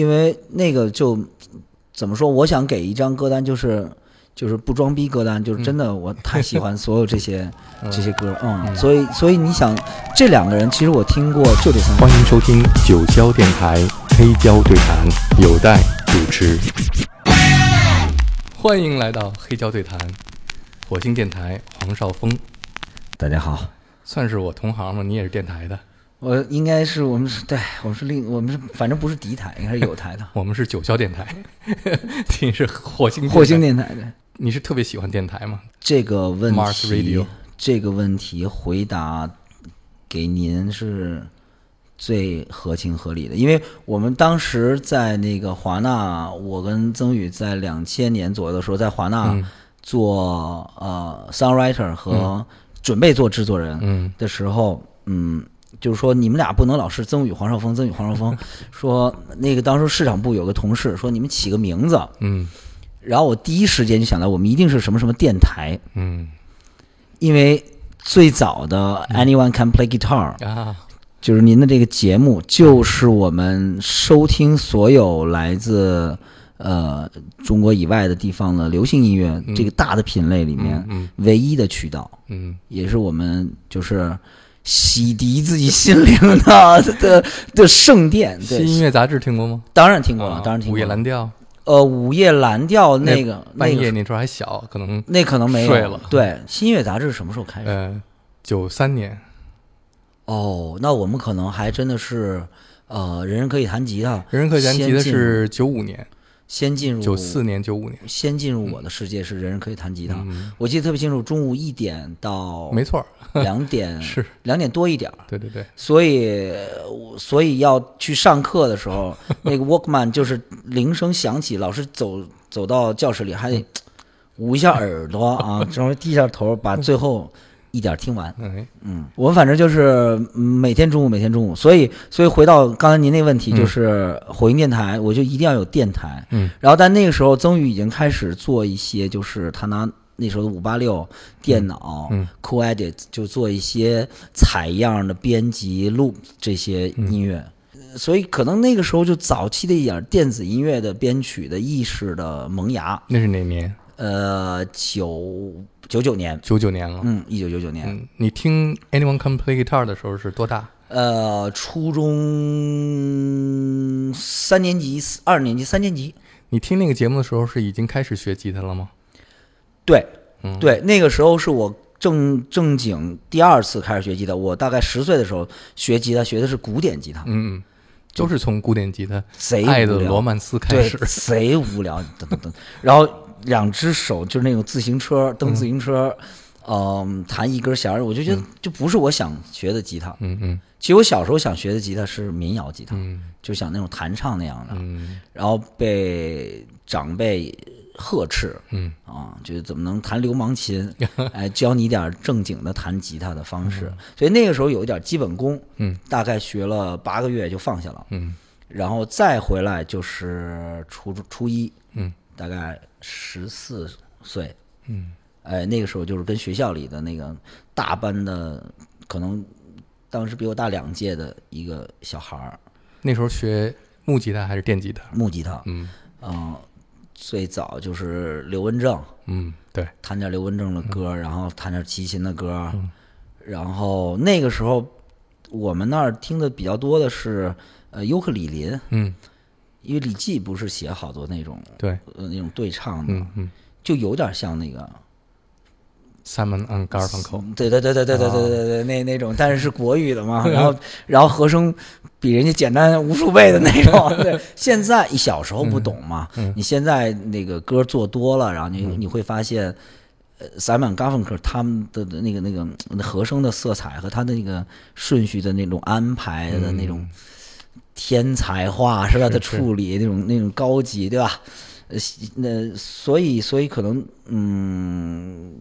[0.00, 1.18] 因为那个就
[1.92, 3.86] 怎么说，我想给一张歌单，就是
[4.34, 7.46] 就是不装逼歌单，就是真的我太喜欢所有这些、
[7.92, 9.76] 这些歌，嗯，所以所以你想
[10.16, 13.76] 这两个人，其实我听过就这三个欢迎收听九霄电台
[14.16, 15.06] 黑胶对谈，
[15.42, 16.58] 有待主持。
[18.56, 19.98] 欢迎来到黑胶对谈，
[20.88, 22.34] 火星电台黄少峰，
[23.18, 23.66] 大家好，
[24.02, 25.02] 算是我同行吗？
[25.02, 25.78] 你也是电台的，
[26.20, 31.34] 我应该是我们是对我们是另我们是反正不是敌台，应该是友台的 我们是九霄电台，
[32.40, 33.84] 你是火星火星电台。
[33.94, 35.60] 的你是特别喜欢电台吗？
[35.80, 37.26] 这个问题
[37.56, 39.28] 这个问题回答
[40.08, 41.26] 给您是
[41.96, 49.44] 最合情合理的，因为我们当时在那个华纳，我跟曾宇在两千年左右的时候，在华纳嗯
[49.82, 52.44] 做、呃 songwriter 和
[52.82, 55.42] 准备做制作人嗯的时候，嗯。
[55.80, 58.36] 就是说，你们俩不能老是曾宇、黄少峰、曾宇、黄少峰。
[58.72, 62.00] 说那个当时市场部有个同事说，你们起个名字。
[62.20, 62.48] 嗯
[63.00, 65.78] 然后我第一时间就想到，我们一定是什么什么电台。
[65.94, 66.28] 嗯
[67.18, 67.62] 因为
[67.98, 70.76] 最早的 Anyone Can Play Guitar 啊，
[71.20, 76.16] 就是您的这个节目，就是我们收听所有来自
[76.58, 77.10] 呃
[77.42, 84.14] 中国以外的地方的流行音乐这个大的品类里面嗯唯一的渠道，嗯也是我们就是
[84.64, 88.40] 洗涤自己心灵的 的的圣殿。
[88.40, 89.62] 新对，音乐杂志听过吗？
[89.72, 90.78] 当然听过了，啊当然听过了。
[90.78, 91.30] 午夜蓝调，
[91.64, 97.68] 呃，午夜蓝调那个那个半夜那时候还小，可能那可能没有睡了对，新音乐杂志什么时候开始？
[97.68, 98.02] 呃
[98.42, 99.18] 九三年，
[100.24, 102.42] 哦，那我们可能还真的是，
[102.88, 106.06] 呃，人人可以弹吉他，人人可以弹吉他是九五年，
[106.50, 110.16] 先进入九四，年九五年，先进入我的世界是人人可以弹吉他。
[110.26, 113.06] 嗯，我记得特别清楚，中午一点到没错儿，
[113.40, 114.26] 两点， 是。
[114.42, 116.52] 两点多一点，对对对，所以
[117.16, 123.64] 所以要去上课的时候， 那个 Walkman 就是铃声响起，老师走走到教室里还得
[124.38, 127.32] 捂一下耳朵啊，稍微低下头把最后
[127.70, 128.28] 一点儿听完。
[128.40, 136.26] 哎，嗯，我们反正就是嗯每天中午，每天中午，所以所以回到刚才您那问题，嗯就是火星电台，我就一定要有电台。
[136.30, 141.08] 嗯，然后但那个时候曾宇已经开始做一些，就是他拿那时候的五八六
[141.40, 147.44] 电脑，嗯 Cool Edit 就做一些采样的编辑录这些音乐。
[147.96, 153.74] 所以可能那个时候就早期的一点电子音乐的编曲的意识的萌芽，那是哪年？
[153.96, 155.52] 呃，九
[155.90, 157.00] 九九年，九九年了。
[157.02, 160.68] 嗯，一九九九年，嗯，你听 Anyone Can Play Guitar 的时候是多大？
[160.86, 162.04] 呃，初中
[164.14, 166.14] 三年级、二年级、三年级，
[166.50, 168.90] 你听那个节目的时候是已经开始学吉他了吗？
[169.84, 170.06] 对，
[170.44, 174.34] 嗯，，对，那个时候是我正正经第二次开始学吉他。
[174.34, 177.62] 我大概十岁的时候学吉他，学的是古典吉他，嗯嗯，
[178.14, 180.98] 都是从古典吉他贼《爱的罗曼斯》开对始，。
[181.28, 183.08] 贼无聊，等等等，然后
[183.44, 186.16] 两只手就是那种自行车蹬自行车，
[186.66, 190.14] 嗯，弹一根弦儿，我就觉得就不是我想学的吉他。
[190.20, 190.60] 嗯嗯。
[190.78, 193.22] 其实我小时候想学的吉他是民谣吉他，嗯。
[193.42, 195.20] 就想那种弹唱那样的，嗯。
[195.32, 197.54] 然后被长辈
[197.96, 198.92] 呵斥，嗯。
[199.04, 200.92] 啊，就是怎么能弹流氓琴？
[201.32, 203.92] 哎，教你点正经的弹吉他的方式。
[204.16, 208.34] 所以那个时候有一点基本功，嗯，大概学了八个月就放下了，嗯。
[208.68, 211.72] 然后再回来就是初中初一，嗯
[212.40, 213.86] 大概十四
[214.22, 214.56] 岁，
[214.86, 215.12] 嗯。
[215.42, 217.36] 哎，那个时候就是跟学校里的那个
[217.74, 218.64] 大班的，
[219.06, 219.44] 可能
[220.08, 222.58] 当时比我大两届的一个小孩儿，
[223.02, 223.74] 那时候学
[224.06, 225.02] 木吉他还是电吉他？
[225.12, 225.86] 木吉他，嗯。
[226.22, 226.56] 嗯、
[227.14, 229.02] 最早就是刘文正。
[229.26, 232.90] 嗯，对，弹点刘文正的歌，然后弹点齐秦的歌，嗯。
[233.44, 234.86] 然后那个时候
[235.50, 237.54] 我们那儿听的比较多的是
[237.90, 239.14] 呃尤克里林，嗯
[239.82, 243.50] 因为李记不是写好多那种对，呃那种对唱的，嗯嗯。
[243.82, 244.88] 就有点像那个
[246.26, 250.74] ，，Simon and Garfunkel，对对对对对对对对对那那种，但是是国语的嘛，然后
[251.06, 251.74] 然后和声
[252.20, 254.22] 比人家简单无数倍的那种。
[254.22, 259.74] 对， 现在小时候不懂嘛，嗯你现在那个歌做多了，然后你你会发现。
[260.42, 262.66] 呃，塞满嘎芬克他们的的那个那个
[263.02, 267.06] 和声的色彩和他的那个顺序的那种安排的那种
[267.94, 269.26] 天才化是吧？
[269.26, 271.40] 是的处理那种那种高级对吧？
[271.88, 271.98] 呃，
[272.36, 275.52] 那所以所以可能嗯，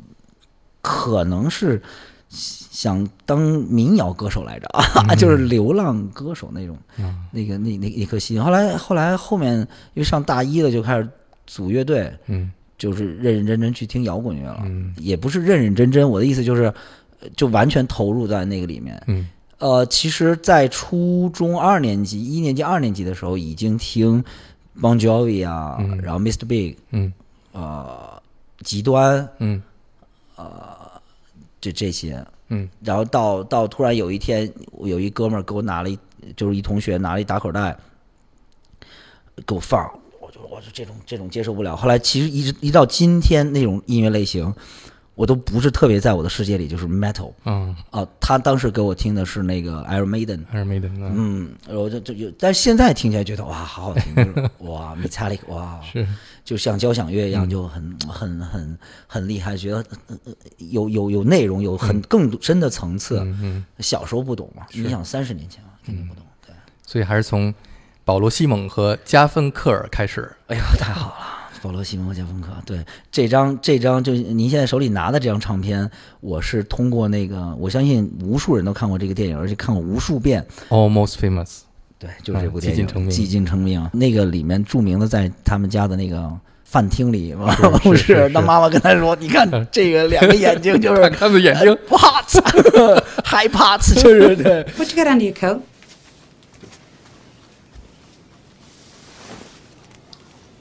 [0.81, 1.81] 可能是
[2.29, 8.41] 想当民谣歌手来着啊， 就是流浪歌手那种嗯那个那那那颗心。
[8.41, 11.09] 后来后来后面因为上大一了就开始
[11.47, 16.65] 组乐队，嗯就是认认真真去听摇滚乐了，嗯也不是认认真真，我的意思就是，
[17.21, 19.01] 呃就完全投入在那个里面。
[19.07, 19.27] 嗯
[19.59, 24.23] 呃，其实，在初中二年级、一年级、二年级的时候，已经听
[24.81, 26.00] Bon Jovi 啊，嗯。
[26.01, 26.45] 然后 Mr.
[26.47, 27.13] Big，嗯。
[27.51, 28.21] 呃，
[28.63, 29.61] 极端嗯。
[30.38, 30.77] 呃
[31.59, 32.69] 这这些，嗯。
[32.81, 36.00] 然后到到突然有一天，我有一哥们儿给我拿了一，
[36.38, 37.77] 就是一同学拿了一打口袋
[39.45, 39.89] 给我放，
[40.21, 41.75] 我就我就这种这种接受不了。
[41.75, 44.53] 后来其实一直一到今天，那种音乐类型，
[45.19, 48.07] 我都不是特别在我的世界里，就是 metal 嗯，啊。
[48.21, 50.92] 他当时给我听的是那个 Iron Maiden，Iron Maiden。
[50.98, 56.07] 嗯，我就就有，但是现在听起来觉得哇，好好听， 就是哇，Metallic，哇，是，
[56.45, 59.83] 就像交响乐一样，就很很很很厉害，觉得
[60.57, 63.22] 有有有内容，有很更深的层次。
[63.80, 66.24] 小时候不懂嘛，你想三十年前啊，肯定不懂。
[66.48, 66.56] 对，
[66.86, 67.54] 所以还是从
[68.06, 70.31] 保罗·西蒙和加芬克尔开始。
[70.48, 71.38] 哎呀，太好了。
[71.61, 72.79] 保罗·西蒙和加芬克，对
[73.11, 75.89] 这张这张就是您现在手里拿的这张唱片，
[76.21, 80.45] 我是通过那个，我相信无数人都看过这个电影，而且看过无数遍。
[80.69, 81.59] Almost Famous，
[81.97, 86.31] 对，就是这部嗯电影《寂静成名寂静成名》那个里面著名的，在他们家的那个
[86.63, 87.35] 饭厅里，
[87.81, 94.63] 不是是是他妈妈跟他说：“你看这个两个眼睛就是 看他的眼睛，啪嚓，害怕，就是 对。
[94.77, 95.59] What you got under your coat?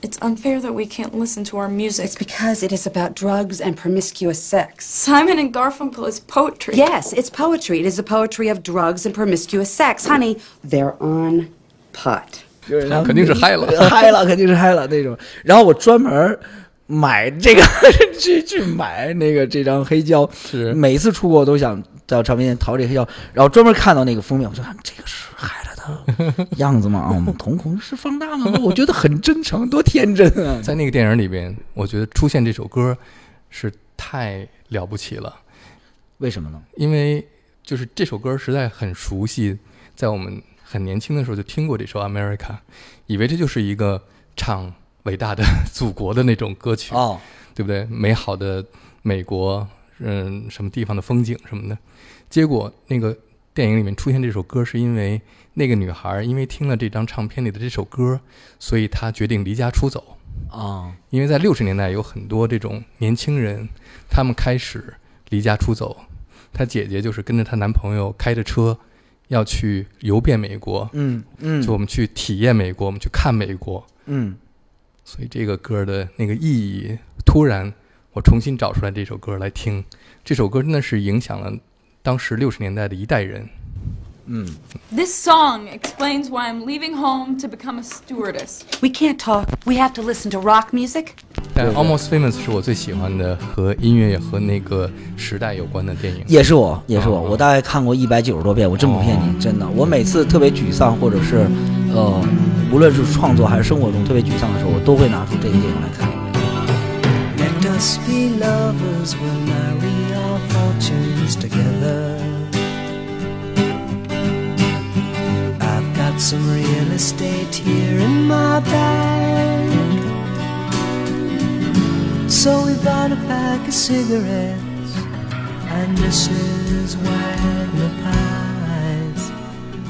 [0.07, 2.05] It's unfair that we can't listen to our music.
[2.05, 4.85] It's because it is about drugs and promiscuous sex.
[4.85, 6.75] Simon and Garfunkel is poetry.
[6.75, 7.79] Yes, it's poetry.
[7.79, 10.05] It is the poetry of drugs and promiscuous sex.
[10.05, 11.47] Honey, they're on
[11.93, 12.43] pot.
[12.67, 15.17] 就是然后肯定是嗨了嗨了，肯定是嗨了那种。
[15.43, 16.37] 然后我专门
[16.85, 17.63] 买这个
[18.19, 25.66] 去去买那个这张黑胶，是每一次出国我都想到唱片店淘这黑胶，然后专门看到那个封面，我就看这个是嗨了 的
[26.56, 27.00] 样子嘛？
[27.00, 28.58] 啊，我们瞳孔是放大了吗？
[28.62, 30.60] 我觉得很真诚，多天真啊！
[30.62, 32.96] 在那个电影里边，我觉得出现这首歌
[33.50, 35.40] 是太了不起了，
[36.18, 36.62] 为什么呢？
[36.76, 37.26] 因为
[37.62, 39.58] 就是这首歌实在很熟悉，
[39.94, 42.36] 在我们很年轻的时候就听过这首《America》，
[43.06, 44.02] 以为这就是一个
[44.36, 44.72] 唱
[45.04, 47.18] 伟大的祖国的那种歌曲，哦，
[47.54, 47.84] 对不对？
[47.86, 48.64] 美好的
[49.02, 49.66] 美国，
[49.98, 51.78] 嗯，什么地方的风景什么的。
[52.28, 53.16] 结果那个
[53.54, 55.20] 电影里面出现这首歌，是因为
[55.58, 58.20] 那个女孩因为听了这张唱片里的这首歌，
[58.60, 60.16] 所以她决定离家出走。
[60.52, 63.68] 啊，因为在六十年代有很多这种年轻人，
[64.08, 64.94] 他们开始
[65.30, 65.96] 离家出走。
[66.52, 68.78] 她姐姐就是跟着她男朋友开着车
[69.26, 73.84] 要去游遍美国，嗯嗯，就我们去体验美国，我们去看美国。
[74.06, 74.36] 嗯
[75.04, 76.96] 所以这个歌的那个意义，
[77.26, 77.74] 突然
[78.12, 79.84] 我重新找出来这首歌来听，
[80.24, 81.52] 这首歌真的是影响了
[82.00, 83.48] 当时六十年代的一代人。
[84.27, 84.47] 嗯，
[84.95, 88.61] This song explains why I'm leaving home to become a stewardess.
[88.81, 89.47] We can't talk.
[89.65, 91.07] We have to listen to rock music.
[91.53, 96.23] 但《Almost Famous》是我最喜欢的和音乐和那个时代有关的电影。
[96.27, 99.67] 也是我，也是我，哦我大概看过一百九十多遍，我真不骗你，真的。
[99.75, 101.45] 我每次特别沮丧，或者是
[101.93, 102.25] 呃，
[102.71, 106.09] 无论是创作还是生活中特别沮丧的时候，我都会拿出这个电影来看。
[107.37, 112.26] Let us be lovers, we'll marry our fortunes together.
[116.28, 119.70] Some real estate here in my bag.
[122.30, 124.92] So we bought a pack of cigarettes
[125.78, 126.96] and Mrs.
[126.96, 129.30] Wagner pies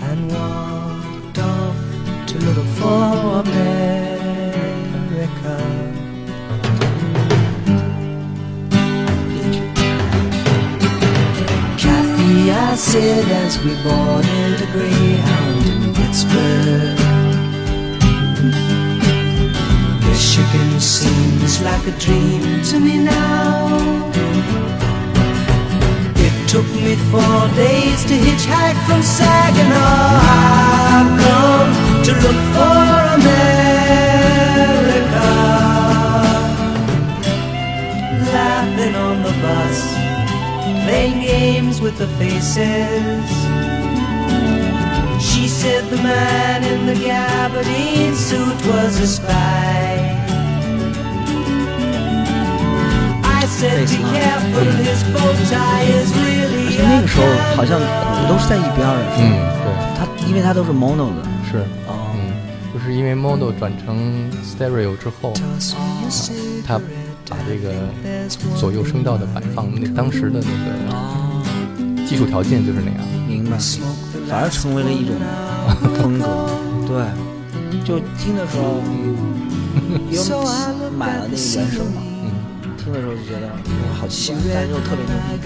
[0.08, 1.76] and walked off
[2.29, 4.38] to look for America.
[12.50, 16.99] I said as we boarded a Greyhound Pittsburgh.
[20.07, 23.67] Michigan seems like a dream to me now.
[26.26, 30.09] It took me four days to hitchhike from Saginaw.
[30.95, 31.73] I've come
[32.07, 32.85] to look for
[33.19, 33.69] America.
[38.37, 39.78] Laughing on the bus
[40.85, 43.38] playing games with the faces.
[45.99, 50.14] She said the man in the gabardine suit was a spy.
[53.25, 57.26] I said, be careful, his bow tie is 而 really 且那个时候
[57.57, 59.67] 好像鼓都是在一边儿的，是嗯吗，对，
[59.99, 61.23] 它因为它都是 mono 的。
[61.50, 62.31] 是，哦嗯，
[62.73, 65.33] 就是因为 mono 转成 stereo 之后，
[66.64, 66.78] 他
[67.28, 67.73] 把这个
[68.57, 71.43] 左右声道的摆放，那当时的那个哦，
[72.07, 73.00] 技术条件就是那样。
[73.26, 73.59] 明白，
[74.28, 75.14] 反而成为了一种
[76.00, 76.25] 风格。
[76.87, 76.92] 对，
[77.84, 78.80] 就听的时候，
[80.10, 80.25] 因为
[80.96, 81.38] 买了那个原
[81.70, 82.30] 声嘛，嗯，
[82.76, 83.52] 听的时候就觉得哇
[84.00, 85.44] 好奇怪，但是又特别牛逼。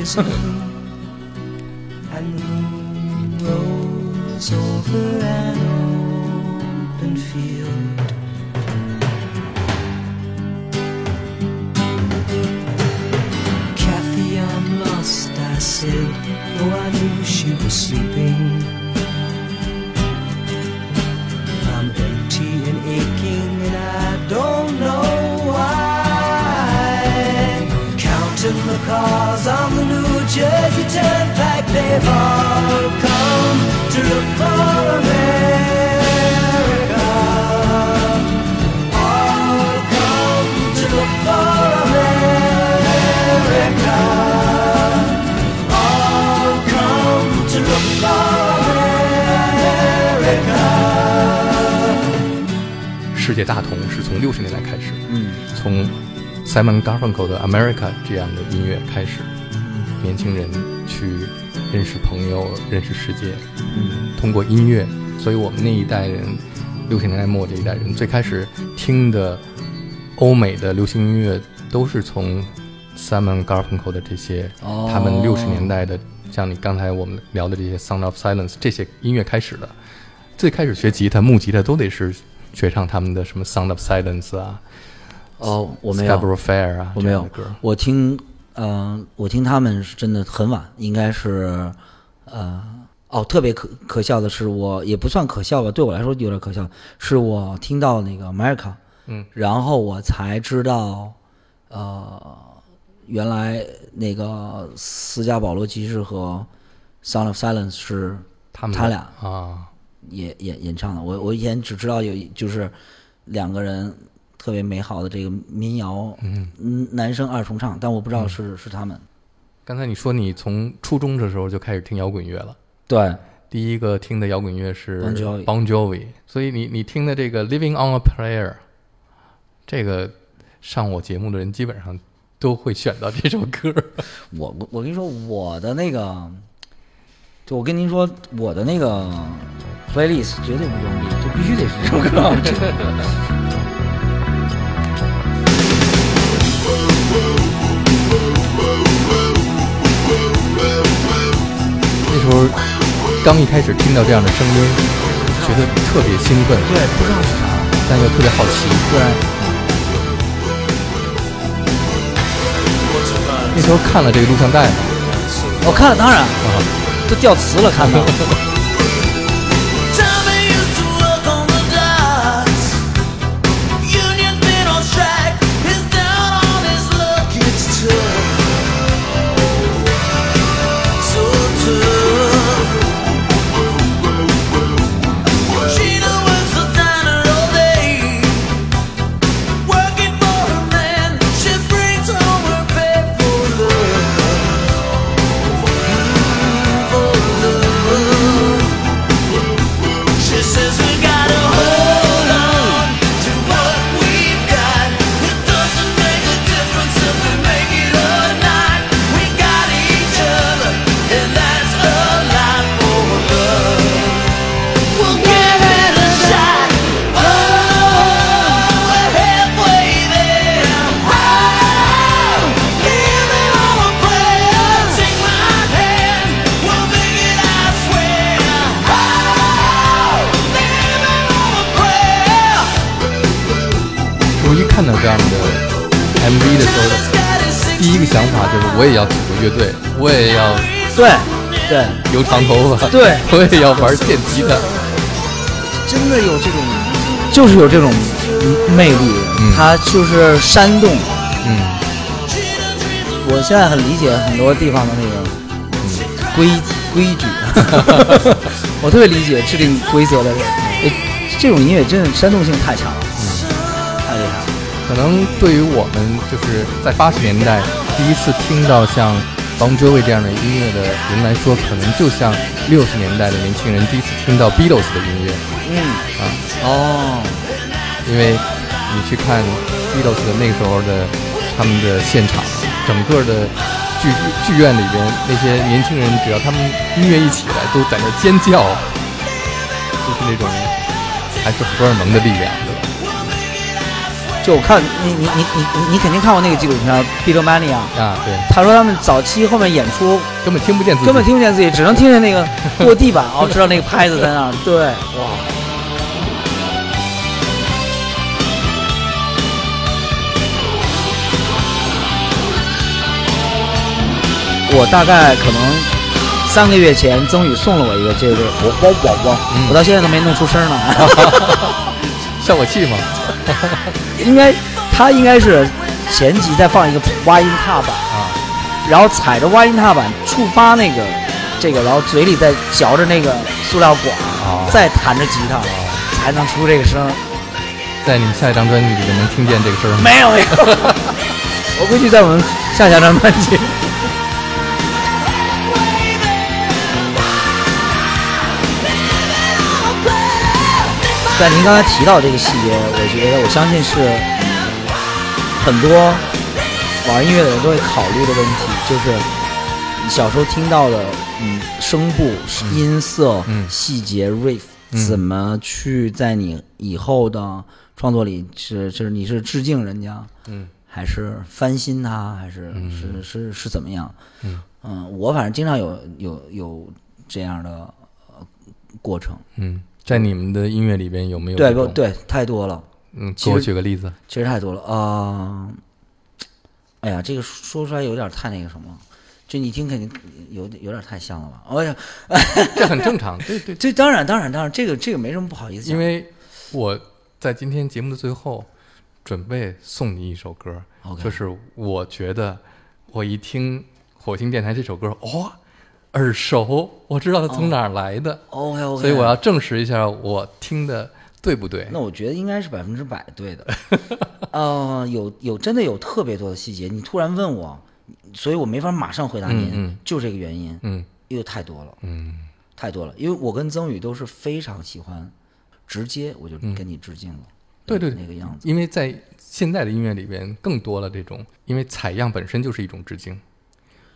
[15.45, 15.93] I said,
[16.59, 18.82] though I knew she was sleeping.
[28.93, 33.61] Cars on the New Jersey Turnpike, they've all come
[33.93, 34.65] to look for
[35.01, 36.27] America.
[39.05, 41.53] All come to look for
[43.47, 43.99] America.
[45.81, 48.25] All come to look for
[50.27, 50.63] America.
[53.17, 55.89] 世界大同是从六十年代开始，嗯，从
[56.45, 57.75] Simon Garfunkel 的《America》
[58.07, 59.21] 这样的音乐开始，
[60.03, 60.51] 年轻人
[60.87, 61.07] 去
[61.73, 64.87] 认识朋友、认识世界，嗯，通过音乐，
[65.19, 66.37] 所以我们那一代人，
[66.89, 68.47] 六十年代末这一代人，最开始
[68.77, 69.39] 听的
[70.17, 72.45] 欧美的流行音乐都是从
[72.97, 75.99] Simon Garfunkel 的这些，哦他们六十年代的，
[76.31, 79.69] 像你刚才我们聊的这些《Sound of Silence》这些音乐开始的。
[80.37, 82.15] 最开始学吉他、木吉他都得是
[82.53, 84.61] 学唱他们的什么《Sound of Silence》啊，
[85.43, 87.29] 哦，我没有 Scarborough Fair 啊，我没有。
[87.61, 88.19] 我听，
[88.55, 91.73] 呃，我听他们是真的很晚，应该是，
[92.25, 92.63] 呃，
[93.09, 96.69] 哦，特别可可笑的是我，也不算可笑吧，对我来说有点可笑，
[96.99, 98.73] 是我听到那个 America，
[99.07, 101.13] 嗯，然后我才知道，
[101.69, 102.21] 呃，
[103.07, 106.45] 原来那个斯嘉保罗骑士和
[107.05, 108.17] Sound of Silence 是
[108.53, 109.67] 他们他俩啊，
[110.11, 111.03] 演演演唱的。
[111.03, 112.71] 我我以前只知道有就是
[113.25, 113.93] 两个人
[114.43, 119.01] 特别美好的这个民谣，嗯，男生二重唱，但我不知道是、是他们。
[119.65, 122.57] 刚才你说你从初中的时候就开始听摇滚乐了，
[122.89, 123.15] 对，
[123.49, 128.51] 第一个听的摇滚乐是 Bon Jovi Bon Jovi 所以你你听的这个《Living on a Prayer》，
[129.65, 130.11] 这个
[130.61, 131.97] 上我节目的人基本上
[132.41, 133.73] 都会选到这首歌。
[134.37, 136.29] 我我我跟你说，我的那个，
[137.47, 139.09] 就我跟您说，我的那个
[139.95, 143.39] playlist 绝对不装逼，就必须得是这首歌。
[153.25, 154.55] 刚一开始听到这样的声音，
[155.47, 157.47] 觉得特别兴奋，对，不知道是啥。
[157.89, 158.67] 但又特别好奇。
[158.91, 158.99] 对，
[163.55, 164.75] 那时候看了这个录像带吗，
[165.65, 166.25] 我看了，当然
[167.09, 168.01] 都掉词了，看到。
[240.03, 240.53] 我也要
[240.97, 241.09] 对，
[241.69, 244.49] 对，留长头发，对我也要玩电吉他。
[245.87, 246.59] 真的有这种，
[247.31, 247.89] 就是有这种
[248.77, 249.13] 魅力，
[249.57, 250.91] 它就是煽动。
[251.47, 251.55] 嗯，
[253.29, 255.15] 我现在很理解很多地方的那个
[256.35, 256.51] 规
[256.93, 257.27] 规矩，
[258.83, 260.39] 我特别理解制定规则的人。
[260.83, 260.93] 诶
[261.39, 263.01] 这种音乐真的煽动性太强了，
[264.09, 264.45] 太厉害了。
[264.89, 267.63] 可能对于我们就是在八十年代
[267.97, 269.15] 第一次听到像
[269.63, 272.35] Bon Jovi 这样的音乐的人来说，可能就像
[272.69, 275.33] 六十年代的年轻人第一次听到 Beatles 的音乐，
[275.71, 275.79] 嗯。
[276.19, 276.23] 啊，
[276.65, 277.23] 哦，
[278.11, 279.39] 因为你去看
[279.95, 281.07] Beatles 的那个时候的
[281.57, 282.43] 他们的现场，
[282.89, 283.47] 整个的
[284.03, 284.11] 剧
[284.45, 286.59] 剧院里边那些年轻人，只要他们
[286.99, 290.51] 音乐一起来，都在那尖叫，就是那种
[291.45, 292.82] 还是荷尔蒙的力量，对吧？
[294.45, 296.93] 就我看你你你你你你肯定看过那个纪录片
[297.25, 302.45] 《Peter Mania》，啊，对，他说他们早期后面演出根本听不见自己，根本听不见自己，只能听见那个
[302.85, 304.53] 落地板哦，知道那个拍子在那儿。
[304.65, 304.93] 对，哇。
[314.75, 320.77] 我大概可能三个月前，曾宇送了我一个这个，我我我我，嗯我到现在都没弄出声呢。
[322.43, 322.97] 效果器嘛，
[324.23, 324.53] 应该
[324.97, 325.69] 他应该是
[326.13, 328.29] 前级再放一个挖音踏板，啊，
[328.91, 331.03] 然后踩着挖音踏板触发那个
[331.61, 333.35] 这个，然后嘴里再嚼着那个
[333.71, 335.61] 塑料管，啊再弹着吉他，
[336.17, 337.11] 才能出这个声。
[338.05, 339.99] 在你们下一张专辑里面能听见这个声吗？
[340.03, 340.47] 没有没有，
[341.81, 342.43] 我估计在我们
[342.77, 343.59] 下下张专辑。
[351.43, 353.99] 但您刚才提到这个细节，我觉得我相信是
[355.65, 355.91] 很多
[357.09, 359.13] 玩音乐的人都会考虑的问题，就是
[360.05, 361.05] 你小时候听到的，
[361.41, 362.31] 嗯，声部、
[362.73, 364.61] 音色、嗯细节、riff，
[364.93, 367.65] 嗯怎么去在你以后的
[367.97, 374.15] 创作里是就是你是致敬人家，嗯还是翻新它，还是、嗯是是是怎么样？
[374.85, 376.89] 嗯我反正经常有有有
[377.27, 377.93] 这样的
[378.29, 378.47] 呃
[379.01, 379.37] 过程。
[379.57, 381.57] 嗯，在你们的音乐里边有没有？
[381.59, 382.13] 对不对？
[382.27, 382.83] 太多了，
[383.13, 384.13] 嗯，给我举个例子。
[384.27, 385.73] 其实太多了啊、
[387.01, 388.99] 哎呀，这个说出来有点太那个什么，
[389.47, 390.11] 就你听肯定
[390.51, 391.63] 有点有点太像了吧？
[391.69, 391.97] 哎呀，
[392.77, 396.27] 这很正常，对对，这当然当然当然，这个这个没什么不好意思，因为
[396.73, 396.99] 我
[397.39, 398.65] 在今天节目的最后
[399.25, 400.83] 准备送你一首歌
[401.23, 402.59] 就是我觉得
[403.07, 405.53] 我一听火星电台这首歌，哇、
[406.15, 411.89] 耳熟，我知道它从哪儿来的，OK OK，所以我要证实一下我听的对不对。
[411.91, 413.67] 那我觉得应该是百分之百对的。
[414.53, 417.81] 呃，有有真的有特别多的细节，你突然问我，
[418.35, 422.35] 所以我没法马上回答您，嗯嗯就这个原因，嗯因为太多了，嗯
[422.77, 423.15] 太多了。
[423.17, 425.31] 因为我跟曾宇都是非常喜欢
[425.87, 427.53] 直接我就跟你致敬了，嗯
[427.87, 428.69] 对对那个样子。
[428.69, 433.41] 因为在现在的音乐里边更多了这种，因为采样本身就是一种致敬，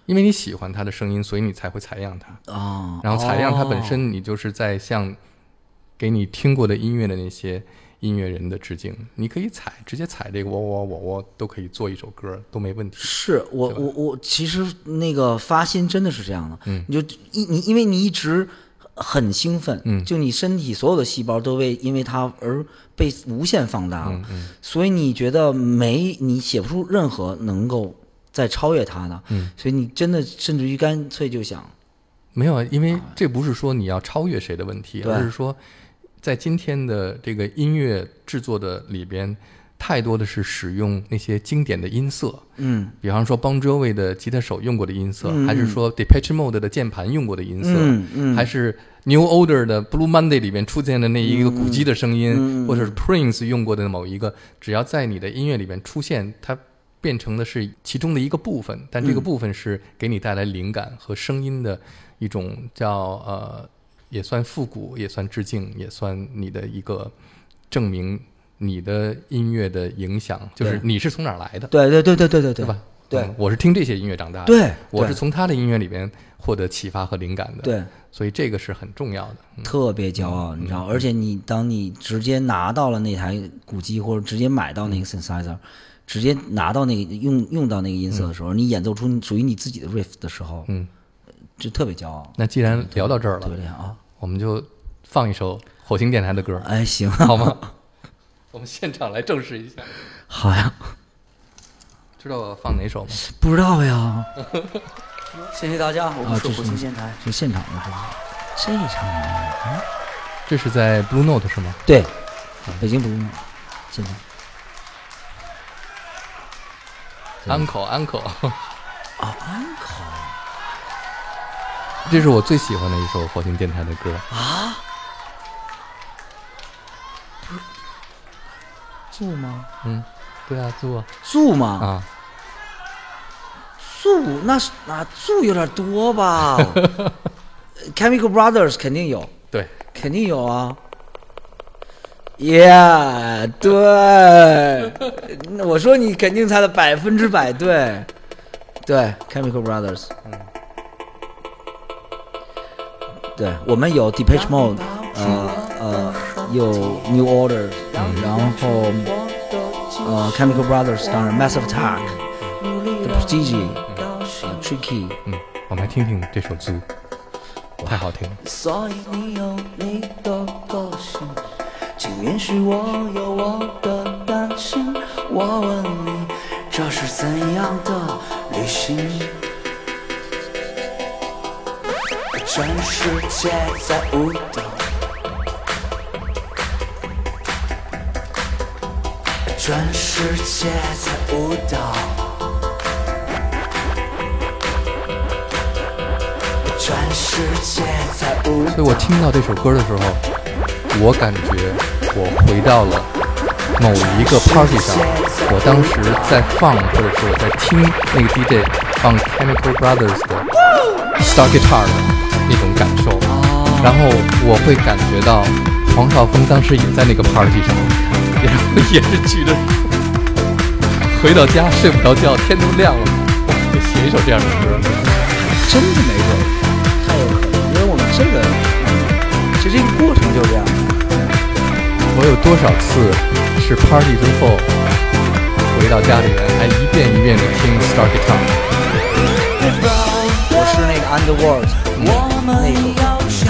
[0.07, 2.53] 因为你喜欢他的声音，所以你才会采样他。
[2.53, 5.15] 啊，然后采样他本哦身，你就是在向
[5.99, 7.63] 给你听过的音乐的那些
[8.01, 8.95] 音乐人的致敬。
[9.17, 12.97] 你可以采，直接采这个我我我我都可以做一首歌，都没问题。
[13.01, 18.49] 是我我我其实那个发心真的是这样的，嗯你就一你因为你一直
[18.95, 22.65] 很兴奋，嗯就你身体所有的细胞都为因为它而
[22.95, 27.95] 被无限放大了，嗯嗯所以你觉得没你写不出任何能够
[28.37, 31.67] 再超越它呢，嗯，所以你真的甚至于干脆就想，
[32.35, 35.57] 没有啊，因为这不是说你要超越谁的问题，对而是说
[36.21, 39.35] 在今天的这个音乐制作的里边，
[39.79, 42.91] 太多的是使用那些经典的音色，嗯。
[43.01, 45.47] 比方说 Bon Jovi 的吉他手用过的音色，嗯。
[45.47, 48.37] 还是说 Depeche Mode 的键盘用过的音色，嗯嗯。
[48.37, 56.59] 还是 New Order 的 Blue Monday 里面出现的那一个鼓机的声音，或者是 Prince 用过的某一个，只要在你的音乐里面出现，它
[57.07, 59.23] 变成的是其中的一个部分，但这个嗯。
[59.23, 61.79] 部分是给你带来灵感和声音的
[62.19, 62.91] 一种叫
[63.25, 63.69] 呃，
[64.09, 67.09] 也算复古，也算致敬，也算你的一个
[67.71, 68.19] 证明
[68.59, 71.69] 你的音乐的影响，就是你是从哪儿来的。
[71.69, 72.65] 对对对对对对对。
[72.65, 72.77] 吧？
[73.09, 73.21] 对。
[73.23, 74.73] 嗯我是听这些音乐长大的，对对。
[74.91, 79.37] 我是从他的音乐里边获得启发和灵感的，对，所以这个是很重要的。
[79.59, 79.63] 嗯。
[79.63, 85.57] 特别骄傲，你知道，而且你当你直接拿到了那台古机，或者直接买到那个 synthesizer，、
[86.07, 90.87] 直接拿到那个用用到那个音色的时候，你演奏出你属于你自己的 riff 的时候，嗯，
[91.59, 93.95] 就特别骄傲，那既然聊到这儿了特别，厉害啊！
[94.21, 94.63] 我们就
[95.03, 97.57] 放一首火星电台的歌，哎，行，好吗？
[98.53, 99.83] 我们现场来证实一下，
[100.29, 100.73] 好呀，
[102.23, 103.11] 知道我放哪首吗？
[103.41, 104.25] 不知道呀。
[105.53, 107.69] 谢谢大家，我啊们是火星电台，是现场的，
[108.57, 109.83] 这是这场的，
[110.49, 111.75] 这是在 Blue Note 是吗？
[111.85, 112.03] 对，
[112.81, 113.37] 北京 Blue Note，
[113.91, 114.15] 现场
[117.49, 118.21] Uncle Uncle，
[119.19, 120.05] 啊，uncle
[122.11, 124.13] 这是我最喜欢的一首火星电台的歌。
[124.31, 124.77] 啊，
[129.13, 129.65] 住吗？
[129.85, 130.03] 嗯，
[130.49, 131.67] 对啊，做住吗？
[131.83, 132.03] 啊，
[134.03, 136.59] 住那是那住有点多吧？
[137.95, 140.77] Chemical Brothers 肯定有，对，肯定有啊。
[142.39, 144.93] Yeah，对，
[145.51, 148.05] 那我说你肯定猜的百分之百对，
[148.85, 150.33] 对，Chemical Brothers，嗯，
[153.35, 154.77] 对我们有 Depeche Mode，
[155.15, 156.15] 呃呃，
[156.53, 156.67] 有
[157.11, 157.71] New Order，
[158.23, 158.93] 然后
[160.07, 162.01] 呃 Chemical Brothers，当然 Massive Attack、
[162.61, 163.67] The Prodigy、
[164.43, 165.33] 呃 Tricky，嗯，
[165.71, 166.79] 我们来听听这首《Zoo》，
[167.87, 168.37] 太好听了。
[168.45, 171.27] 所以你有你的个性，
[172.07, 174.95] 请允许我有我的担心。
[175.29, 176.25] 我问你，
[176.71, 177.91] 这是怎样的
[178.53, 178.97] 旅行？
[182.47, 183.51] 全世界
[183.85, 184.63] 在舞蹈，
[189.59, 190.69] 全世界
[191.03, 191.93] 在舞蹈。
[196.79, 197.83] 全世界
[198.17, 198.77] 在舞蹈。
[198.77, 199.99] 所以我听到这首歌的时候，
[201.03, 201.75] 我感觉
[202.19, 202.97] 我回到了
[203.79, 204.97] 某一个 party 上，
[205.53, 206.01] 我当时
[206.31, 207.77] 在放，或者是我在听
[208.17, 208.65] 那个 DJ
[209.05, 210.33] 放 Chemical Brothers 的
[211.21, 211.93] Star Guitar 的
[212.49, 213.21] 那种感受，
[213.85, 214.09] 然后
[214.49, 215.45] 我会感觉到
[215.95, 217.77] 黄少峰当时也在那个 party 上，
[218.41, 219.53] 然后也是举着，
[221.21, 223.05] 回到家睡不着觉，天都亮了，
[223.45, 224.73] 哇，就写一首这样的歌。
[225.69, 226.29] 真的没准，
[227.05, 228.89] 太有可能，因为我们这个，嗯，
[229.61, 230.65] 其实这个过程就是这样。
[232.27, 232.99] 我有多少次
[233.61, 234.49] 是 party 之后
[235.79, 238.35] 回到家里面，还一遍一遍的听 Star Guitar？
[240.51, 241.63] 我是那个 Underworld
[242.03, 242.11] 那
[243.31, 243.47] 首，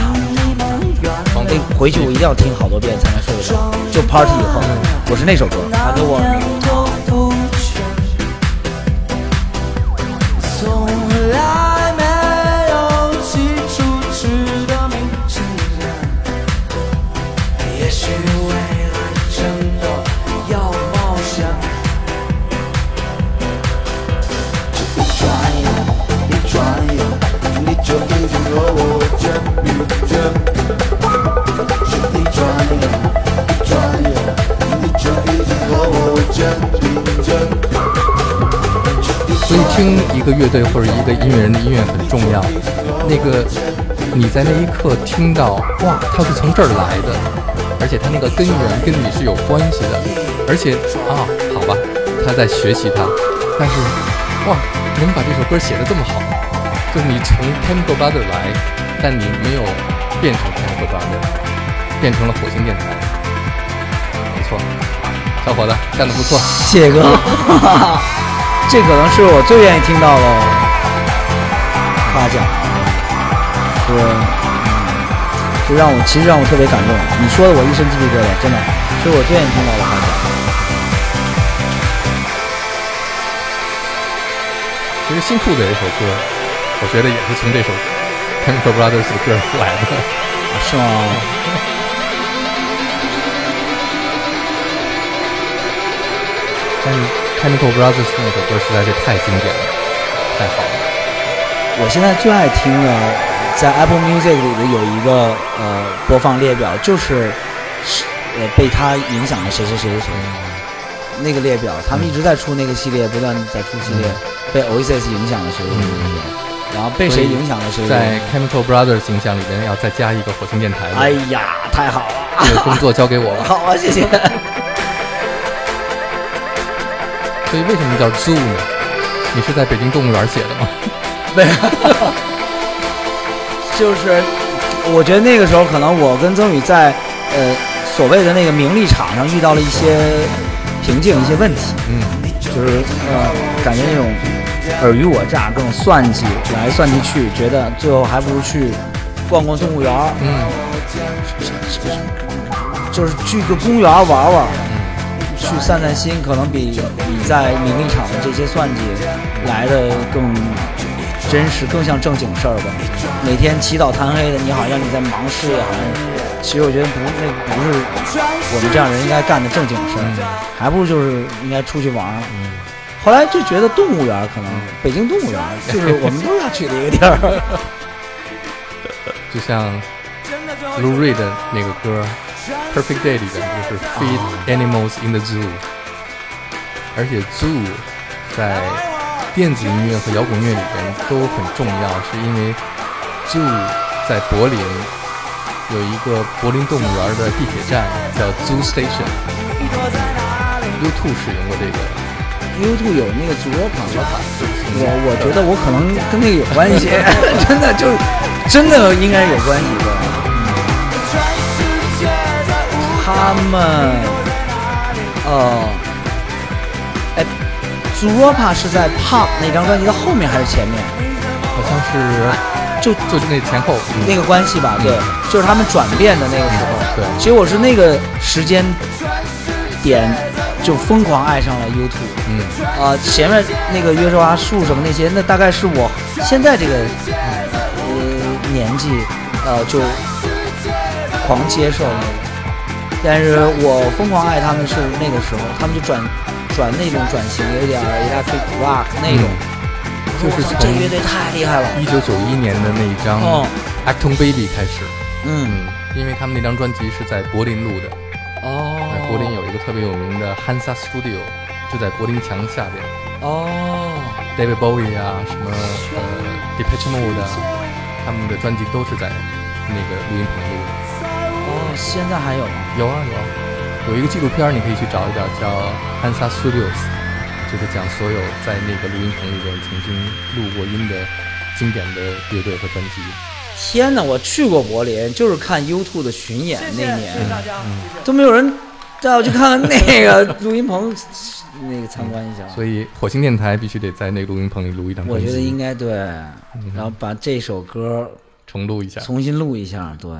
[1.42, 3.72] 那回去我一定要听好多遍才能睡得着。
[3.90, 4.60] 就 party 以后，
[5.08, 6.65] 我是那首歌 Underworld。
[40.38, 42.44] 乐队或者一个音乐人的音乐很重要。
[43.08, 43.44] 那个
[44.14, 47.14] 你在那一刻听到，哇，他是从这儿来的，
[47.80, 50.00] 而且他那个根源跟你是有关系的，
[50.48, 50.74] 而且
[51.08, 51.76] 啊，好吧，
[52.24, 53.06] 他在学习它，
[53.58, 53.74] 但是
[54.48, 54.56] 哇，
[54.98, 56.20] 能把这首歌写得这么好，
[56.94, 58.52] 就是你从 Chemical Brother 来，
[59.02, 59.62] 但你没有
[60.20, 61.20] 变成 Chemical Brother，
[62.00, 62.84] 变成了火星电台，
[64.34, 64.58] 没错，
[65.44, 66.38] 小伙子干得不错。
[66.66, 67.02] 谢哥，
[68.68, 70.24] 这可能是我最愿意听到的
[72.12, 72.42] 夸奖，
[73.86, 73.96] 是，嗯
[75.68, 76.94] 就让我其实让我特别感动。
[77.22, 78.58] 你说的我一身鸡皮疙瘩，真的，
[79.02, 80.06] 是我最愿意听到的夸奖。
[85.08, 86.00] 其实新裤子有一首歌，
[86.82, 87.68] 我觉得也是从这首
[88.44, 89.86] Chemical Brothers 的歌来的。
[90.60, 90.84] 是吗？
[96.84, 97.00] 但是
[97.46, 99.60] Chemical Brothers 那首歌实在是太经典了，
[100.36, 100.68] 太好了。
[101.78, 102.90] 我现在最爱听的，
[103.54, 107.30] 在 Apple Music 里的有一个呃播放列表，就是
[107.86, 108.02] 是
[108.40, 110.06] 呃被他影响的谁谁谁谁谁
[111.22, 114.10] 那个列表，他们一直在出那个系列，不断在出系列，
[114.52, 115.86] 被 Oasis 影响的谁谁谁
[116.74, 118.18] 然后被谁影响的谁谁在。
[118.34, 122.60] Chemical Brothers 影响里面要再加一个火星电台的，哎呀，太好了这个！
[122.62, 123.44] 工作交给我了。
[123.46, 124.04] 好啊，谢谢。
[127.50, 128.40] 所以为什么叫 Zoo 呢？
[129.34, 130.68] 你是在北京动物园写的吗？
[131.36, 131.48] 没有，
[133.78, 134.22] 就是
[134.94, 136.94] 我觉得那个时候可能我跟曾宇在
[137.34, 137.54] 呃
[137.96, 139.96] 所谓的那个名利场上遇到了一些
[140.82, 142.00] 瓶颈、一些问题，嗯，
[142.40, 142.82] 就是
[143.12, 143.30] 呃
[143.64, 144.06] 感觉那种
[144.82, 148.70] 尔虞我诈、各种算计来算计去，觉得最后还不如去
[149.28, 150.26] 逛逛动物园儿，嗯，
[152.92, 154.46] 就是去个公园玩玩，
[155.38, 156.80] 去散散心，可能比比
[157.26, 158.80] 在名利场的这些算计
[159.46, 160.34] 来的更
[161.30, 162.64] 真实，更像正经事儿吧。
[163.24, 165.80] 每天起早贪黑的，你好像你在忙事业，好像
[166.42, 167.06] 其实我觉得不，那
[167.54, 167.68] 不是
[168.54, 170.00] 我们这样人应该干的正经事儿，
[170.58, 172.22] 还不如就是应该出去玩儿。
[173.04, 174.50] 后来就觉得动物园可能
[174.82, 175.40] 北京动物园
[175.72, 177.18] 就是我们都要去的一个地儿。
[179.32, 179.80] 就像
[180.80, 182.02] Lou Reed 的那个歌
[182.74, 185.42] 《Perfect Day》里边就是 Feed Animals in the Zoo，
[186.96, 187.66] 而且 Zoo
[188.36, 188.60] 在
[189.34, 192.54] 电子音乐和摇滚乐里边都很重要，是因为
[193.28, 193.42] Zoo
[194.08, 194.58] 在柏林
[195.74, 199.08] 有一个柏林动物园的地铁站叫 Zoo Station。
[200.76, 201.78] U2 使用过这个
[202.60, 204.20] ，YouTube 有那个组合款和款，
[204.76, 206.92] 我我觉得我可能跟那个有关系，
[207.48, 207.96] 真的就是
[208.48, 209.95] 真的应该有关系的。
[213.06, 213.62] 他们
[215.24, 215.62] 呃
[217.16, 217.24] 哎
[217.94, 220.82] ，Zuropa 是在 Pop 那张专辑的后面还是前面？
[221.54, 221.92] 好像是
[222.82, 224.92] 就就那前后，嗯那个关系吧，对，
[225.30, 226.72] 就是他们转变的那个时候。
[226.96, 228.64] 对其实我是那个时间
[229.84, 230.12] 点
[230.64, 232.10] 就疯狂爱上了 YouTube。
[232.28, 232.40] 嗯，
[232.82, 235.88] 啊，前面那个约瑟华树什么那些，那大概是我
[236.24, 236.74] 现在这个
[237.14, 238.90] 呃年纪，
[239.46, 239.80] 呃就
[241.26, 242.25] 狂接受那个。
[243.06, 246.02] 但是我疯狂爱他们是那个时候，他们就转
[246.56, 249.30] 转那种转型，有点儿 electric rock 那种。
[250.18, 251.68] 就是从这乐队太厉害了。
[251.78, 253.46] 一九九一年的那一张哦
[253.88, 254.80] 《Acton Baby》开始，
[255.24, 257.86] 嗯，嗯，因为他们那张专辑是在柏林录的，
[258.42, 261.20] 哦在柏林有一个特别有名的 Hansa Studio，
[261.70, 262.82] 就在柏林墙下边。
[263.20, 263.46] 哦
[264.40, 265.52] ，David Bowie 啊，什么
[265.94, 266.00] 呃
[266.58, 267.28] Depeche Mode 啊，
[268.04, 269.12] 他们的专辑都是在
[269.68, 270.65] 那个录音棚录的。
[271.76, 272.52] 哦，现在还有吗？
[272.78, 273.24] 有啊有啊，
[273.88, 275.70] 有一个纪录片你可以去找一找，叫
[276.02, 276.80] Hansa Studios，
[277.52, 279.92] 就是讲所有在那个录音棚里边曾经
[280.36, 280.96] 录过音的
[281.58, 282.00] 经典的
[282.32, 283.02] 乐队和专辑。
[283.58, 287.60] 天哪，我去过柏林，就是看 YouTube 的巡演那年，大家，
[288.04, 288.50] 都没有人
[289.02, 290.94] 带我去看看那个录音棚，
[291.68, 292.48] 那个参观一下。
[292.54, 295.90] 所以火星电台必须得在那个录音棚里录一张，我觉得应该对，
[296.74, 298.10] 然后把这首歌
[298.46, 299.00] 重录一下。
[299.02, 300.10] 重新录一下，对。